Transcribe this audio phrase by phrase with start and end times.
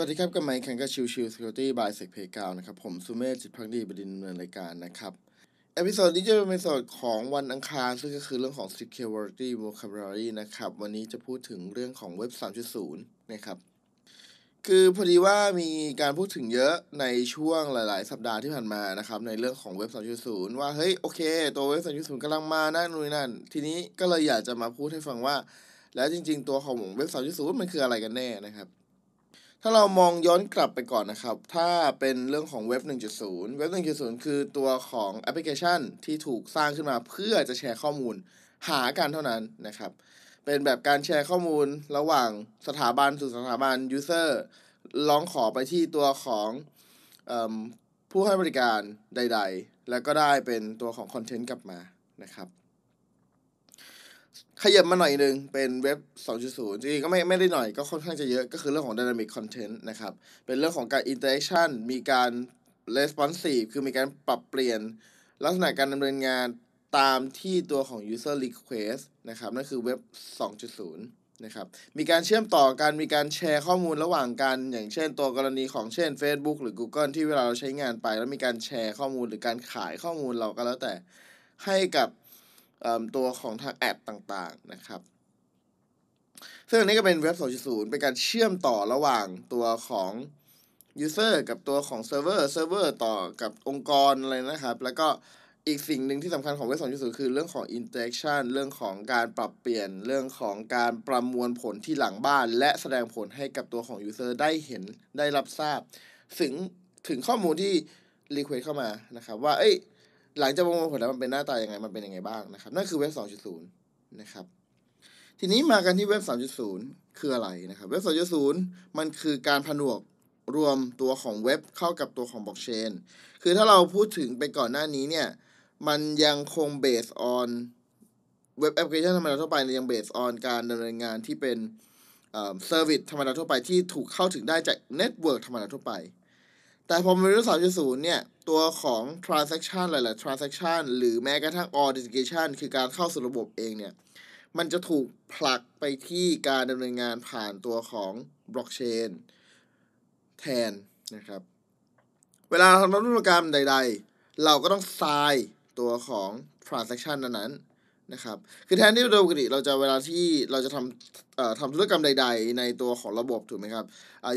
[0.00, 5.12] วัสดีครับกับไมค์แข่กับชิวชิว Security by s e c p a y 9นะครับ ผมสุเมธจิตภักดีบดินทร์ดำเนินรายการนะครับ
[5.74, 12.32] episode นี้จะเป็น episode ของวันอังคาร ซึ่งก็คือเรื่องของ Security Vocabulary นะครับ วันนี้จะพูดถึงเรื่องของเว็บ
[12.80, 12.96] 3.0
[13.32, 13.58] นะครับ
[14.66, 17.04] คือพอดีว่ามีการพูดถึงเยอะใน
[17.34, 19.90] ช่วงหลาย ๆ สัปดาห์ที่ผ่านมานะครับ ในเรื่องของเว็บ
[20.24, 21.20] 3.0 ว่าเฮ้ยโอเค
[21.56, 25.36] ตัวเว็บ 3.0กำลังมานะนู่นนั่น ทีนี้ก็เลยอยากจะมาพูดให้ฟังว่า
[25.94, 28.68] แล้วจริง ๆ ตัวของเว็บ 3.0 มันคืออะไรกันแน่นะครับ
[29.62, 31.68] ถ้าเรามองย้อนกลับไปก่อนนะครับ ถ้า
[32.00, 32.82] เป็นเรื่องของเว็บ
[33.20, 38.14] 1.0 เว็บ 1.0 คือตัวของแอปพลิเคชันที่ถูกสร้างขึ้นมาเพื่อจะแชร์ข้อมูล
[38.68, 39.92] หากันเท่านั้นนะครับ
[40.44, 41.66] เป็นแบบการแชร์ข้อมูล
[41.96, 42.30] ระหว่าง
[42.66, 44.28] สถาบันสู่สถาบัน user
[45.08, 46.50] ร้องขอไปที่ตัวของ
[47.30, 47.32] อ
[48.10, 48.80] ผู้ให้บริการ
[49.16, 51.78] ใด ๆ แล้วก็ได้เป็นตัวของคอนเทนต์กลับมา
[52.22, 52.48] นะครับ
[54.62, 55.98] ขยับมาหน่อยหนึ่งเป็นเว็บ
[56.36, 60.12] 2.0 จริงๆ ก็ไม่ไม่ได้หน่อยก็ค่อนข้างจะเยอะก็คือเรื่องของ dynamic content นะครับ
[60.46, 62.30] เป็นเรื่องของการ interaction มีการ
[62.96, 64.80] responsive คือมีการปรับเปลี่ยน
[65.44, 66.46] ลักษณะการดำเนินงาน
[66.98, 70.00] ตามที่ตัวของ user request นะครับนั่นคือเว็บ
[70.68, 71.66] 2.0 นะครับ
[71.98, 80.94] มีการเชื่อมต่อกันมีการแชร์ข้อมูลระหว่างกัน อย่างเช่นตัวกรณีของเช่น Facebook หรือ Google ที่เวลาเราใช้งานไป แล้วมีการแชร์ข้อมูลหรือการขายข้อมูลเราก็แล้วแต่
[81.64, 82.08] ให้กับ
[83.16, 85.00] ตัวของทางแอปต่างๆนะครับ
[86.68, 90.10] ซึ่งอันนี้ก็เป็นเว็บ2.0 เป็นการเชื่อมต่อระหว่างตัวของ
[91.06, 95.08] user กับตัวของเซิร์ฟเวอร์เซิร์ฟเวอร์ต่อกับองค์กรอะไรนะครับ แล้วก็
[95.66, 104.82] อีกสิ่งหนึ่งที่สำคัญของเว็บ2.0 คือเรื่องของ interaction เรื่องของการปรับเปลี่ยน เรื่องของการประมวลผลที่หลังบ้าน และแสดงผลให้กับตัวของ user ได้เห็น
[105.18, 105.80] ได้รับทราบ
[106.40, 106.52] ถึง
[107.08, 107.74] ถึงข้อมูลที่
[108.36, 109.74] request เข้ามานะครับ ว่า เอ้ย
[110.40, 113.12] หลังจากประมวลผลแล้วมันเป็นหน้าตายังไง มันเป็นยังไงบ้างนะครับ นั่นคือเว็บ
[113.60, 113.60] 2.0
[114.20, 114.44] นะครับ
[115.40, 116.22] ทีนี้มากันที่เว็บ
[116.70, 118.02] 3.0 คืออะไรนะครับ เว็บ
[118.46, 120.00] 2.0มันคือการผนวก
[120.56, 122.90] รวมตัวของเว็บเข้ากับตัวของบล็อกเชน
[123.42, 125.28] คือถ้าเราพูดถึงไปก่อนหน้านี้เนี่ย
[125.88, 127.48] มันยังคง base on
[128.60, 131.58] web application ธรรมดาทั่วไปยัง base on การดำเนินงานที่เป็น
[132.66, 135.92] service ธรรมดาทั่วไปที่ถูกเข้าถึงได้จาก network ธรรมดาทั่วไป
[136.86, 143.92] แต่พอมาเรื่องสามจุดศูนย์เนี่ย ตัวของ transaction หลาย ๆ transaction หรือแม้กระทั่ง authentication คือการเข้าสู่ระบบเองเนี่ย
[144.58, 148.12] มันจะถูกผลักไปที่การดำเนินงานผ่านตัวของ
[148.52, 149.10] บล็อกเชน
[150.40, 150.72] แทน
[151.16, 151.42] นะครับ
[152.50, 153.76] เวลาทำธุรกรรมใด
[154.08, 155.34] ๆ เราก็ต้องทราย
[155.78, 156.30] ตัวของ
[156.68, 157.50] transaction นั้น
[158.12, 158.36] นะครับ
[158.68, 163.84] คือแทนที่โดยปกติเราจะเวลาที่เราจะทำทำธุรกรรมใด ๆ ในตัวของระบบถูกไหมครับ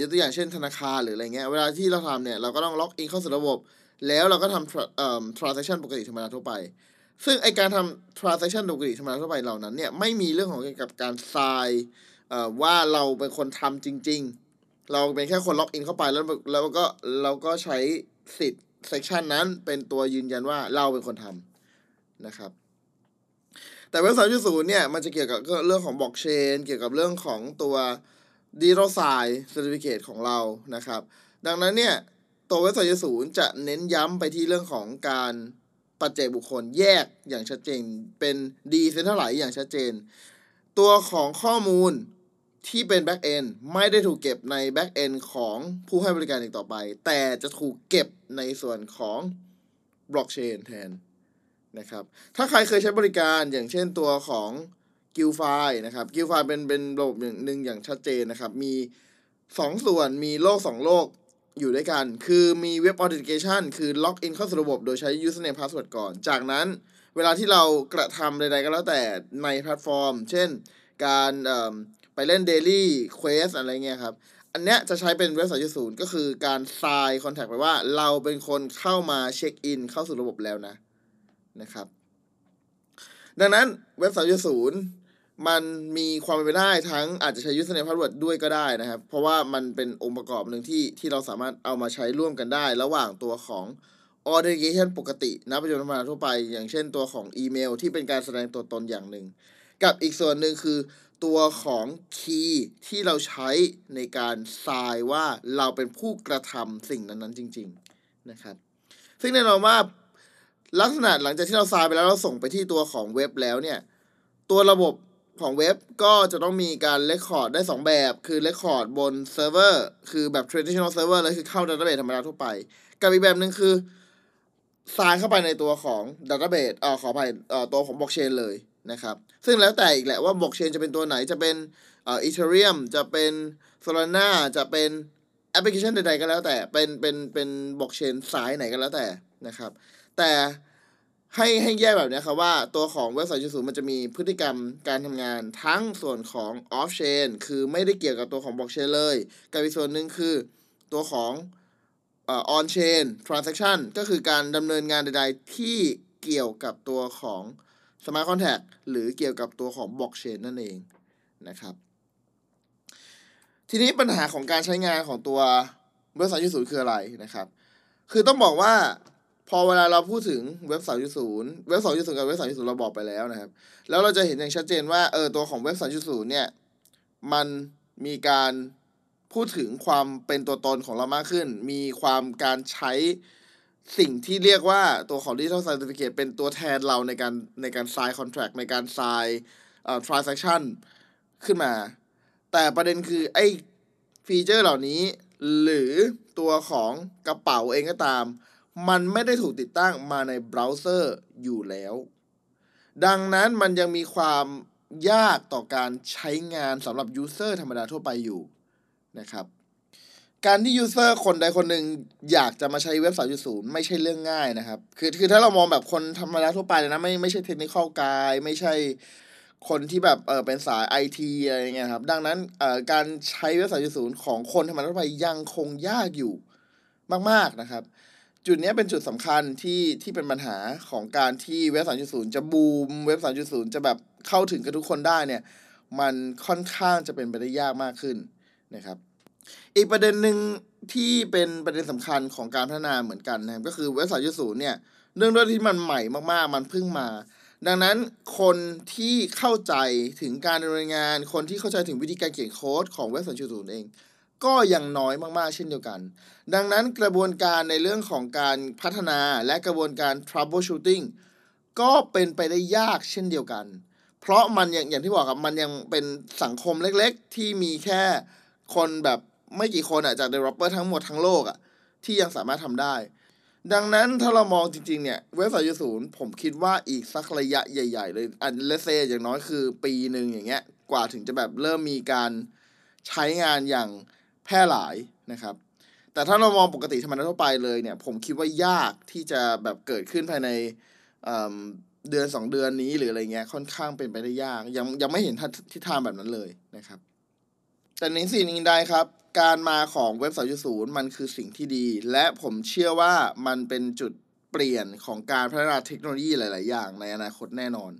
[0.01, 3.57] ยกตัวอย่างเช่นธนาคารหรืออะไรเงี้ย เวลาที่เราทำเนี่ยเราก็ต้องล็อกอินเข้าสู่ระบบ
[4.07, 6.53] แล้วเราก็ทำ transaction ปกติธรรมดาทั่วไป
[7.25, 11.69] ซึ่งไอการทำ transaction ปกติธรรมดาทั่วไปเหล่านั้นเนี่ยไม่มีเรื่องของเกี่ยวกับการทราย
[12.61, 14.21] ว่าเราเป็นคนทำจริง
[14.55, 16.85] ๆ เราเป็นแค่คนล็อกอินเข้าไปแล้วแล้วก็
[17.23, 17.77] เราก็ใช้
[18.39, 22.51] สิทธิ์ transaction นั้นเป็นตัวยืนยันว่าเราเป็นคนทำนะครับ
[23.89, 27.75] แต่เว็บสามจุดศูนย์เนี่ยมันจะเกี่ยวกับเรื่องของบล็อกเชนเกี่ยวกับเรื่องของตัว
[28.61, 30.37] digital certificate ของเรา
[30.75, 31.01] นะครับ
[31.45, 31.95] ดังนั้นเนี่ย
[32.51, 35.33] ตัวเว็บสามจุดศูนย์จะเน้นย้ำไปที่เรื่องของการ
[36.01, 37.81] ปัจเจกบุคคลแยกอย่างชัดเจน
[38.19, 38.35] เป็น
[38.73, 39.91] decentralized อย่างชัดเจน
[40.79, 41.93] ตัวของข้อมูล
[42.67, 45.57] ที่เป็น backend ไม่ได้ถูกเก็บใน backend ของ
[45.87, 46.75] ผู้ให้บริการอีกต่อไป
[47.05, 48.07] แต่จะถูกเก็บ
[48.37, 49.19] ในส่วนของ
[50.11, 50.89] บล็อกเชนแทน
[51.79, 52.03] นะครับ
[52.35, 54.51] ถ้าใครเคยใช้บริการอย่างเช่นตัวของ
[55.17, 55.41] GuildFi
[55.85, 58.73] นะครับ GuildFi เป็นเป็นระบบหนึ่งอย่างชัดเจนนะครับ มี
[59.59, 61.05] สองส่วนมีโลกสองโลก
[61.59, 66.67] อยู่ด้วยกัน คือมี web authentication คือล็อกอินเข้าสู่ระบบ โดยใช้ username password ก่อน จากนั้น
[67.15, 67.63] เวลาที่เรา
[67.93, 69.01] กระทำใดๆก็แล้วแต่
[69.43, 70.49] ในแพลตฟอร์ม เช่น
[71.05, 71.31] การ
[72.15, 72.81] ไปเล่น Daily
[73.19, 74.13] Quest อะไรเงี้ยครับ
[74.53, 80.75] อันเนี้ยจะใช้เป็นเว็บสายศูนย์ก็คือการทรายคอนแทคไปว่าเราเป็นคนเข้ามาเช็คอินเข้าสู่ระบบแล้วนะ
[81.61, 81.87] นะครับ
[83.39, 83.67] ดังนั้น
[83.99, 85.00] เว็บ3.0
[85.47, 85.63] มัน
[85.97, 93.65] มีความเป็นไปได้ทั้งอาจจะใช้ username password ด้วยก็ได้นะครับ เพราะว่ามันเป็นองค์ประกอบหนึ่งที่ที่เราสามารถเอามาใช้ร่วมกันได้ ระหว่างตัวของ
[94.31, 99.25] authentication ปกตินะประโยชน์ธรรมดาทั่วไป อย่างเช่นตัวของอีเมล ที่เป็นการแสดงตัวตนอย่างหนึ่ง
[99.83, 100.79] กับอีกส่วนหนึ่งคือ
[101.25, 101.85] ตัวของ
[102.17, 103.49] key ที่เราใช้
[103.95, 104.35] ในการ
[104.65, 105.25] ทายว่า
[105.57, 107.67] เราเป็นผู้กระทำสิ่งนั้นๆจริง
[107.99, 108.55] ๆนะครับ
[109.21, 109.77] ซึ่งแน่นอนว่า
[110.81, 113.79] ลักษณะหลังจากที่เราทายไปแล้วเราส่งไปที่ตัวของเว็บแล้วเนี่ย
[114.51, 114.93] ตัวระบบ
[115.43, 122.47] ของเว็บก็จะต้องมีการ record ได้ 2 แบบ คือ record บนเซิร์ฟเวอร์คือแบบ traditional server เลยคือเข้า database ธรรมดาทั่วไป
[123.01, 123.73] กับอีกแบบหนึ่งคือ
[124.97, 128.55] ทรายเข้าไปในตัวของ database เอ่อขออภัยเอ่อตัวของบล็อกเชนเลย
[128.91, 129.15] นะครับ
[129.45, 131.55] ซึ่งแล้วแต่อีกแหละว่าบล็อกเชนจะเป็นตัวไหนจะเป็น
[132.05, 133.31] เอ่อ Ethereum จะเป็น
[133.81, 134.89] Solana จะเป็น
[135.51, 137.49] แอปพลิเคชันใดๆก็แล้วแต่เป็นเป็นเป็น
[137.79, 139.05] บล็อกเชนสายไหนก็แล้วแต่
[139.47, 139.71] นะครับ
[140.17, 140.31] แต่
[141.35, 144.57] ให้ให้แยกแบบนี้ครับว่าตัวของเว็บสามจุดศูนย์มันจะมีพฤติกรรม
[144.87, 149.15] การทำงานทั้งส่วนของ off chain คือไม่ได้เกี่ยวกับตัวของบล็อกเชนเลย
[149.51, 150.35] กับอีกส่วนหนึ่งคือ
[150.93, 151.31] ตัวของ
[152.29, 155.77] ออ on chain transaction ก็คือการดำเนินงานใด ๆ ที่
[156.23, 157.41] เกี่ยวกับตัวของ
[158.03, 160.77] smart contract หรือเกี่ยวกับตัวของบล็อกเชนนั่นเอง
[161.47, 161.75] นะครับ
[163.69, 165.39] ทีนี้ปัญหาของการใช้งานของตัว
[166.17, 167.47] เว็บ3.0คืออะไรนะครับ
[168.11, 168.73] คือต้องบอกว่า
[169.53, 173.49] พอเวลาเราพูดถึงเว็บ3.0เว็บ2.0กับเว็บ3.0เราบอกไปแล้วนะครับ
[173.89, 176.47] แล้วเราจะเห็นอย่างชัดเจนว่าเออตัวของเว็บ3.0เนี่ย
[177.33, 177.47] มัน
[178.05, 178.51] มีการ
[179.33, 182.93] พูดถึงความเป็นตัวตนของเรามากขึ้น มีความการใช้
[183.97, 189.29] สิ่งที่เรียกว่าตัวของ Digital Certificate เป็นตัวแทนเราในการในการ sign contract ในการ sign
[189.85, 190.61] เอ่อ transaction
[191.45, 191.73] ขึ้นมา
[192.51, 193.45] แต่ประเด็นคือไอ้
[194.27, 195.01] ฟีเจอร์เหล่านี้
[195.61, 195.91] หรือ
[196.39, 196.91] ตัวของ
[197.27, 198.25] กระเป๋าเองก็ตาม
[198.89, 201.95] มันไม่ได้ถูกติดตั้งมาในเบราว์เซอร์อยู่แล้ว
[203.05, 204.45] ดังนั้นมันยังมีความ
[205.11, 208.41] ยากต่อการใช้งานสำหรับ user ธรรมดาทั่วไปอยู่
[209.19, 209.45] นะครับ
[210.45, 211.83] การที่ user คนใดคนหนึ่ง
[212.31, 213.13] อยากจะมาใช้เว็บ
[213.43, 218.73] 3.0 ไม่ใช่เรื่องง่ายนะครับ คือคือถ้าเรามองแบบคนธรรมดาทั่วไปเลยนะไม่ไม่ใช่ technical guy ไม่ใช่
[219.69, 226.33] คนที่แบบเออเป็นสายไอทีอะไรเงี้ยครับ ดังนั้นเอ่อการใช้เว็บ 3.0 ของคนธรรมดาทั่วไปยังคงยากอยู่
[227.29, 227.83] มาก ๆนะครับ
[228.47, 230.57] จุดนี้เป็นจุดสำคัญที่ที่เป็นปัญหา
[230.89, 233.97] ของการที่เว็บ 3.0 จะบูม เว็บ 3.0 จะแบบ
[234.27, 235.41] เข้าถึงกับทุกคนได้เนี่ย
[235.99, 236.13] มัน
[236.45, 238.17] ค่อนข้างจะเป็นไปได้ยากมากขึ้น
[238.75, 238.97] นะครับ
[239.75, 240.37] อีกประเด็นหนึ่ง
[240.93, 244.75] ที่เป็นประเด็นสำคัญของการพัฒนาเหมือนกันนะครับก็คือเว็บ 3.0 เนี่ย
[245.17, 246.01] เนื่องด้วยที่มันใหม่
[246.31, 247.07] มากๆ มันเพิ่งมา
[247.67, 247.97] ดังนั้น
[248.39, 248.57] คน
[248.95, 249.75] ที่เข้าใจ
[250.21, 253.85] ถึงการดำเนินงาน คนที่เข้าใจถึงวิธีการเขียนโค้ดของเว็บ 3.0 เอง
[254.45, 255.99] ก็ยังน้อยมากๆ เช่นเดียวกัน
[256.53, 261.03] ดังนั้นกระบวนการในเรื่องของการพัฒนาและกระบวนการ troubleshooting
[261.79, 263.65] ก็เป็นไปได้ยากเช่นเดียวกัน
[264.21, 266.05] เพราะมันอย่างอย่างที่บอกครับมันยังเป็น
[266.43, 268.01] สังคมเล็กๆ ที่มีแค่
[268.75, 269.19] คนแบบ
[269.57, 271.57] ไม่กี่คนอะจาก developer ทั้งหมดทั้งโลกอะ
[272.05, 272.95] ที่ยังสามารถทำได้
[273.73, 275.49] ดังนั้นถ้าเรามองจริงๆเนี่ยเว็บ
[275.83, 282.31] 3.0ผมคิดว่าอีกสักระยะใหญ่ๆ เลยอันเลเซอย่างน้อยคือปีหนึ่งอย่างเงี้ยกว่าถึงจะแบบเริ่มมีการ
[283.07, 283.89] ใช้งานอย่าง
[284.45, 284.95] แพร่หลาย
[285.31, 285.55] นะครับ
[286.13, 290.49] แต่ถ้าเรามองปกติธรรมดาทั่วไปเลยเนี่ย ผมคิดว่ายากที่จะแบบเกิดขึ้นภายใน
[291.25, 295.35] เเดือนสองเดือนนี้หรืออะไรเงี้ยค่อนข้างเป็นไปได้ยาก ยังยังไม่เห็น
[295.73, 296.99] ทิศทางแบบนั้นเลยนะครับ
[297.99, 299.05] แต่ในสิ่งนี้ได้ครับ
[299.39, 300.33] การมาของเว็บ
[300.63, 303.13] 3.0 มันคือสิ่งที่ดี และผมเชื่อว่า
[303.47, 304.13] มันเป็นจุด
[304.51, 307.91] เปลี่ยนของการพัฒนาเทคโนโลยีหลาย ๆ อย่างในอนาคตแน่นอน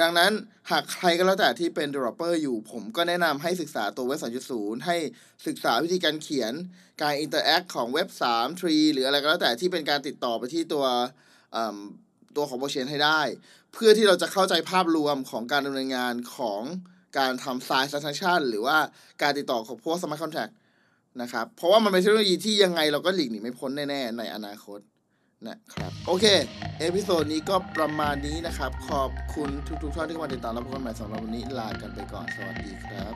[0.00, 0.32] ดังนั้น
[0.70, 4.18] หากใครก็แล้วแต่ที่เป็น developer อยู่ ผมก็แนะนำให้ศึกษาตัวเว็บ
[4.50, 4.96] 3.0 ให้
[5.46, 6.52] ศึกษาวิธีการเขียน
[7.02, 10.84] การ interact ของเว็บ 3 tree หรืออะไรก็แล้วแต่ที่เป็นการติดต่อไปที่ตัว
[12.36, 13.20] ตัวของ blockchain ให้ได้
[13.72, 16.62] เพื่อที่เราจะเข้าใจภาพรวมของการดำเนินงานของ
[17.18, 18.78] การทำ sign transaction หรือว่า
[19.22, 20.52] การติดต่อของพวก smart contract
[21.22, 24.80] นะครับ เพราะว่ามันเป็นเทคโนโลยีที่ยังไงเราก็หลีกหนีไม่พ้นแน่ ๆ ในอนาคต
[25.46, 26.26] นะครับโอเค
[26.80, 29.50] episode นี้ก็ประมาณนี้นะครับ ขอบคุณ
[29.82, 33.14] ทุกๆท่านที่เข้ามาติดตามรับชมกันใหม่สำหรับวันนี้ลากันไปก่อนสวัสดีครับ